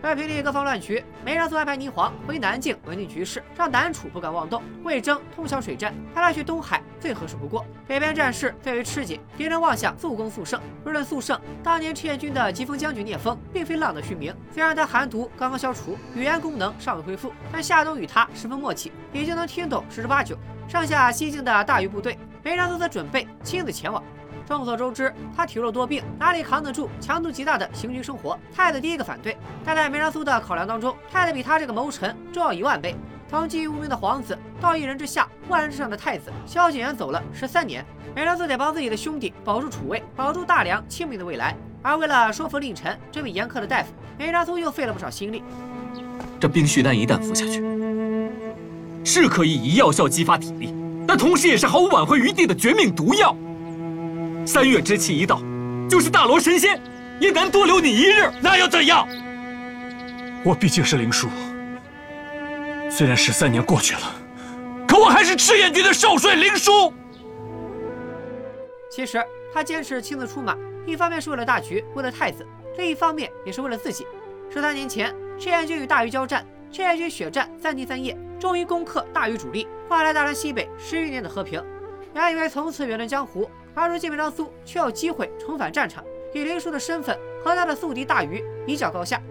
[0.03, 4.63] 为平定各方乱局，梅长苏安排霓凰回南境稳定局势，让南楚不敢妄动。
[4.83, 7.63] 魏征通晓水战，派他去东海最合适不过。
[7.87, 10.59] 北边战事最为吃紧，敌人妄想速攻速胜。
[10.83, 14.35] 若论速胜，当年赤焰军的疾风将军聂风并非浪得虚名。
[14.51, 20.35] 虽然他寒毒刚刚消除，语言功能尚未恢复，但夏冬与他十分默契，已经能听懂十之八九。
[20.67, 24.03] 剩下西境的大余部队，梅长苏则准备亲自前往。
[24.57, 28.37] 众所周知，他体弱多病，哪里扛得住强度极大的行军生活？
[28.53, 32.95] 太子第一个反对，但在梅长苏的考量当中，太子比他这个谋臣重要一万倍。
[33.29, 41.55] 从寂无名的皇子到一人之下、万人之上的太子，萧景琰走了十三年，梅长苏得帮自己的兄弟保住储位，保住大梁清明的未来。
[41.81, 45.41] 而为了说服令臣这位严苛的大夫，梅长苏又费了不少心力。
[46.41, 47.63] 这冰絮丹一旦服下去，
[49.05, 50.75] 是可以以药效激发体力，
[51.07, 53.33] 但同时也是毫无挽回余地的绝命毒药。
[54.45, 55.41] 三月之期一到，
[55.89, 56.79] 就是大罗神仙
[57.19, 58.29] 也难多留你一日。
[58.41, 59.07] 那又怎样？
[60.43, 61.29] 我毕竟是灵叔，
[62.89, 64.01] 虽然十三年过去了，
[64.87, 66.93] 可我还是赤焰军的少帅灵叔。
[68.89, 69.23] 其实
[69.53, 72.43] 他坚持亲自出马，一方面是为了大局，为了太子；
[72.77, 74.05] 另一方面也是为了自己。
[74.49, 81.63] 十三年前，赤焰军与大禹交战，赤焰军血战三天三夜，终于攻克大禹主力，换来大梁西北十余年的和平。
[82.13, 83.49] 原以为从此远遁江湖。
[83.73, 86.03] 而如今梅长苏却有机会重返战场，
[86.33, 89.21] 以林殊的身份和他的宿敌大禹一较高下。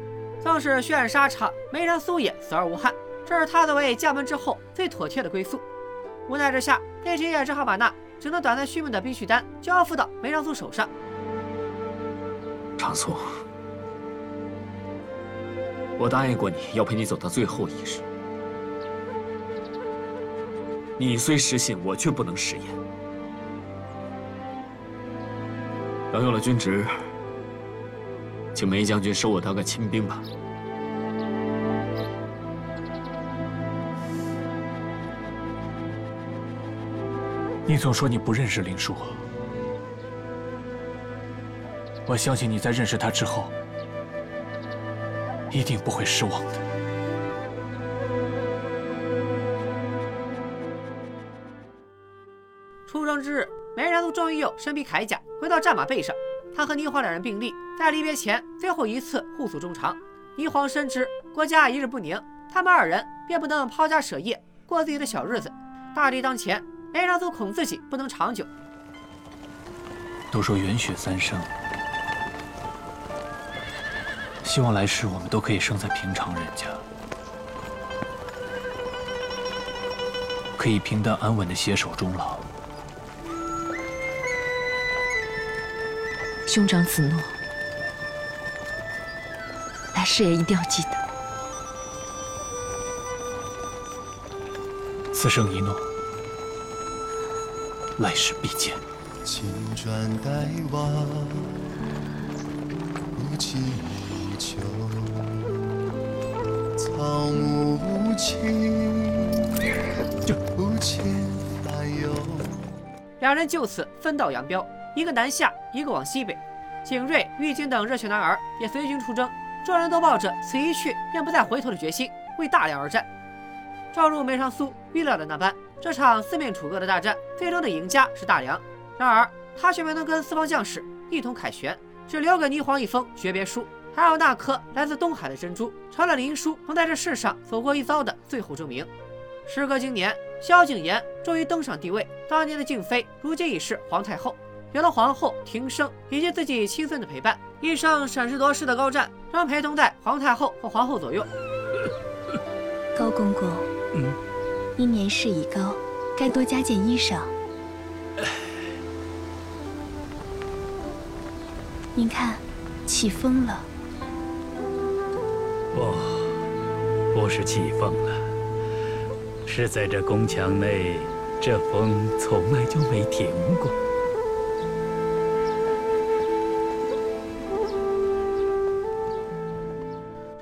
[0.43, 2.95] 纵使血染沙场，梅长苏也死而无憾。
[3.27, 5.61] 这是他作为将门之后最妥帖的归宿。
[6.29, 10.89] 无奈之下，内臣也只好把那只能短暂续命的冰续丹交付到梅长苏手上。
[12.79, 13.15] 长苏，
[15.99, 18.01] 我答应过你要陪你走到最后一日。
[20.97, 22.65] 你虽实信，我却不能食言。
[26.13, 26.85] 等有了军职，
[28.53, 30.21] 请梅将军收我当个亲兵吧。
[37.65, 38.95] 你总说你不认识林叔。
[42.07, 43.51] 我相信你在认识他之后。
[45.53, 46.53] 一定不会失望的。
[52.87, 55.21] 出征之日，梅兰路终于有身披铠甲。
[55.41, 56.15] 回到战马背上。
[56.55, 59.97] 他和霓凰两人并立，在离别前最后一次互诉衷肠。
[60.37, 62.21] 霓凰深知国家一日不宁，
[62.53, 65.51] 他们二人便不能抛家舍业过自己的小日子。
[65.95, 66.63] 大敌当前，
[66.93, 68.45] 梅长苏恐自己不能长久。
[70.33, 71.39] 都说圆雪三生，
[74.43, 76.67] 希望来世我们都可以生在平常人家，
[80.57, 82.40] 可以平淡安稳的携手终老。
[86.53, 87.17] 兄长子诺，
[89.95, 90.89] 来世也一定要记得。
[95.15, 95.73] 此生一诺，
[97.99, 98.75] 来世必见。
[99.25, 99.45] 青
[99.77, 100.89] 砖黛瓦，
[103.15, 104.57] 不及一秋。
[106.77, 109.55] 草木无情，
[110.57, 110.99] 不见
[111.63, 112.11] 烦忧。
[113.21, 114.67] 两人就此分道扬镳。
[114.95, 116.37] 一个南下，一个往西北。
[116.83, 119.31] 景睿、玉京等热血男儿也随军出征，
[119.65, 123.07] 众人都抱着此一去便不再回头的决心，为大梁而战。
[123.93, 128.61] 正如梅长苏预料的那般，这场四面楚歌的大战，最终的赢家是大梁。
[128.99, 129.29] 然而
[129.61, 131.77] 他却没能跟四方将士一同凯旋，
[132.09, 138.87] 只留给霓凰一封诀别书，还有那颗来自东海的珍珠，成了林殊能在这世上走过一遭的最后证明。
[139.47, 144.35] 时隔经年，萧景琰终于登上帝位，当年的静妃如今已是皇太后。
[144.73, 151.25] 有了皇后、庭生以及自己亲孙的陪伴，一生审时度势的高湛仍陪同在皇太后和皇后左右。
[152.97, 153.49] 高公公，
[153.95, 154.13] 嗯，
[154.77, 155.75] 您年事已高，
[156.17, 157.19] 该多加件衣裳。
[161.95, 162.37] 您看，
[162.87, 163.59] 起风了。
[165.75, 168.13] 不，不是起风了，
[169.47, 170.97] 是在这宫墙内，
[171.41, 173.27] 这风从来就没停
[173.61, 173.69] 过。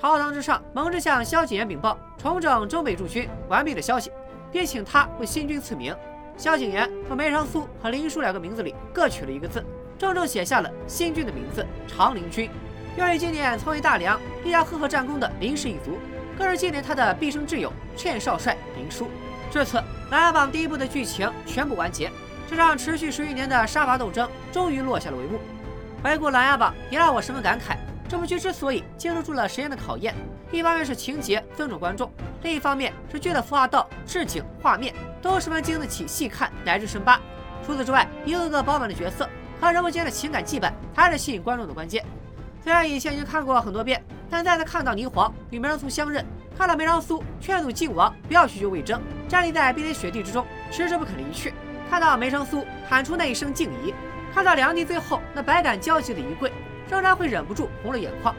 [0.01, 4.12] 朝堂之上，蒙之向萧景琰禀报重整中北驻军完毕的消息，
[4.53, 5.92] 并请他为新军赐名。
[6.36, 9.64] 萧景琰从梅长苏和林殊两个名字里各取了一个字，
[9.99, 12.49] 郑重写下了新军的名字——长林军。
[12.96, 15.99] 愿意纪念曾为大梁立下赫赫战功的林氏一族，
[16.38, 19.11] 更是纪念他的毕生挚友劝少帅林殊。
[19.51, 19.78] 至此，
[20.12, 22.09] 《琅琊榜》第一部的剧情全部完结，
[22.49, 25.40] 这场持续十余年的杀伐斗争终于落下了帷幕。
[26.05, 27.76] 回顾《琅琊榜》，也让我十分感慨。
[28.09, 30.15] 这部剧之所以经受住了时间的考验，
[30.51, 32.11] 一方面是情节尊重观众，
[32.43, 37.21] 另一方面是剧的服化道、置景、画面都十分经得起细看乃至深扒。
[37.67, 39.29] 除此之外，一个个饱满的角色
[39.61, 42.03] 和人物间的情感羁绊，才是吸引观众的关键。
[42.65, 46.25] 虽然以前已经看过很多遍，但再次看到霓凰与梅长苏相认，
[46.57, 51.53] 看到梅长苏劝阻靖王不要去救魏征，站立在冰天雪地之中迟迟不肯离去，
[51.91, 53.93] 看到梅长苏喊出那一声敬仪，
[54.33, 56.51] 看到梁帝最后那百感交集的一跪。
[56.91, 58.34] 仍然会忍不住红了眼眶。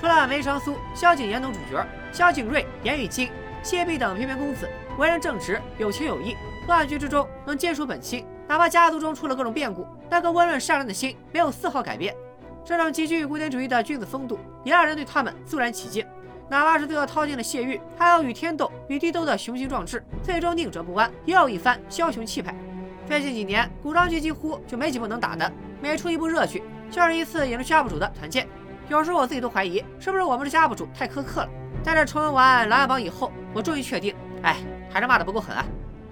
[0.00, 3.30] 除了梅长苏、萧景琰等主角，萧景睿、颜玉京、
[3.62, 6.36] 谢弼等翩翩公子，为人正直，有情有义，
[6.66, 12.14] 乱局之中能坚守本心，哪怕家族中出了各种变故，那颗温润善良的心没有丝毫改变。
[12.64, 16.04] 这种极具古典主义的君子风度，也让人对他们肃然起敬。
[16.48, 22.54] 哪怕是最后掏尽了谢玉，还有与天斗、与地斗的雄心壮志，最终宁折不弯，也有一番枭雄气派。
[23.06, 25.50] 最近几年，古装剧几乎就没几部能打的，
[25.80, 26.62] 每出一部热剧。
[26.92, 28.46] 就是一次引流 UP 主的团建，
[28.90, 31.48] 有时候我自己都怀疑是不是我们这些 UP 主太苛刻了。
[31.82, 34.58] 在这重温完《琅琊榜》以后，我终于确定，哎，
[34.92, 35.64] 还是骂的不够狠啊！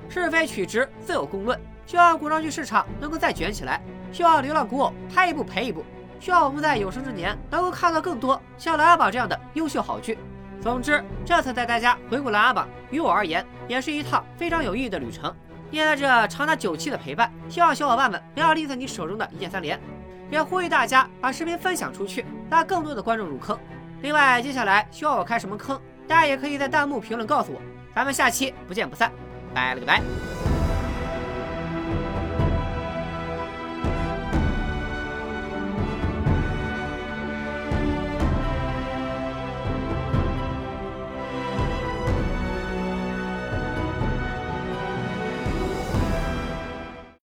[0.09, 3.79] 是非曲直自有公论，希望古装剧市场能够再卷起来，
[4.11, 5.85] 希望流浪古偶拍一部赔一部，
[6.19, 10.17] 希望我们在有生之年能够看到更多像《琅琊榜》这样的优秀好剧。
[10.63, 15.31] 总之，这次带大家回顾《琅琊榜》，于我而言也是一趟非常有意义的旅程。
[15.71, 19.79] 念在这长达九期的陪伴，希望小伙伴们不要吝啬你手中的一键三连。
[20.31, 23.59] 也呼吁大家把视频分享出去，拉更多的观众入坑。
[24.03, 27.61] 另外，接下来需要我开什么坑，大家也可以在弹幕评论告诉我。
[27.95, 29.11] 咱们下期不见不散，
[29.53, 30.50] 拜了个拜。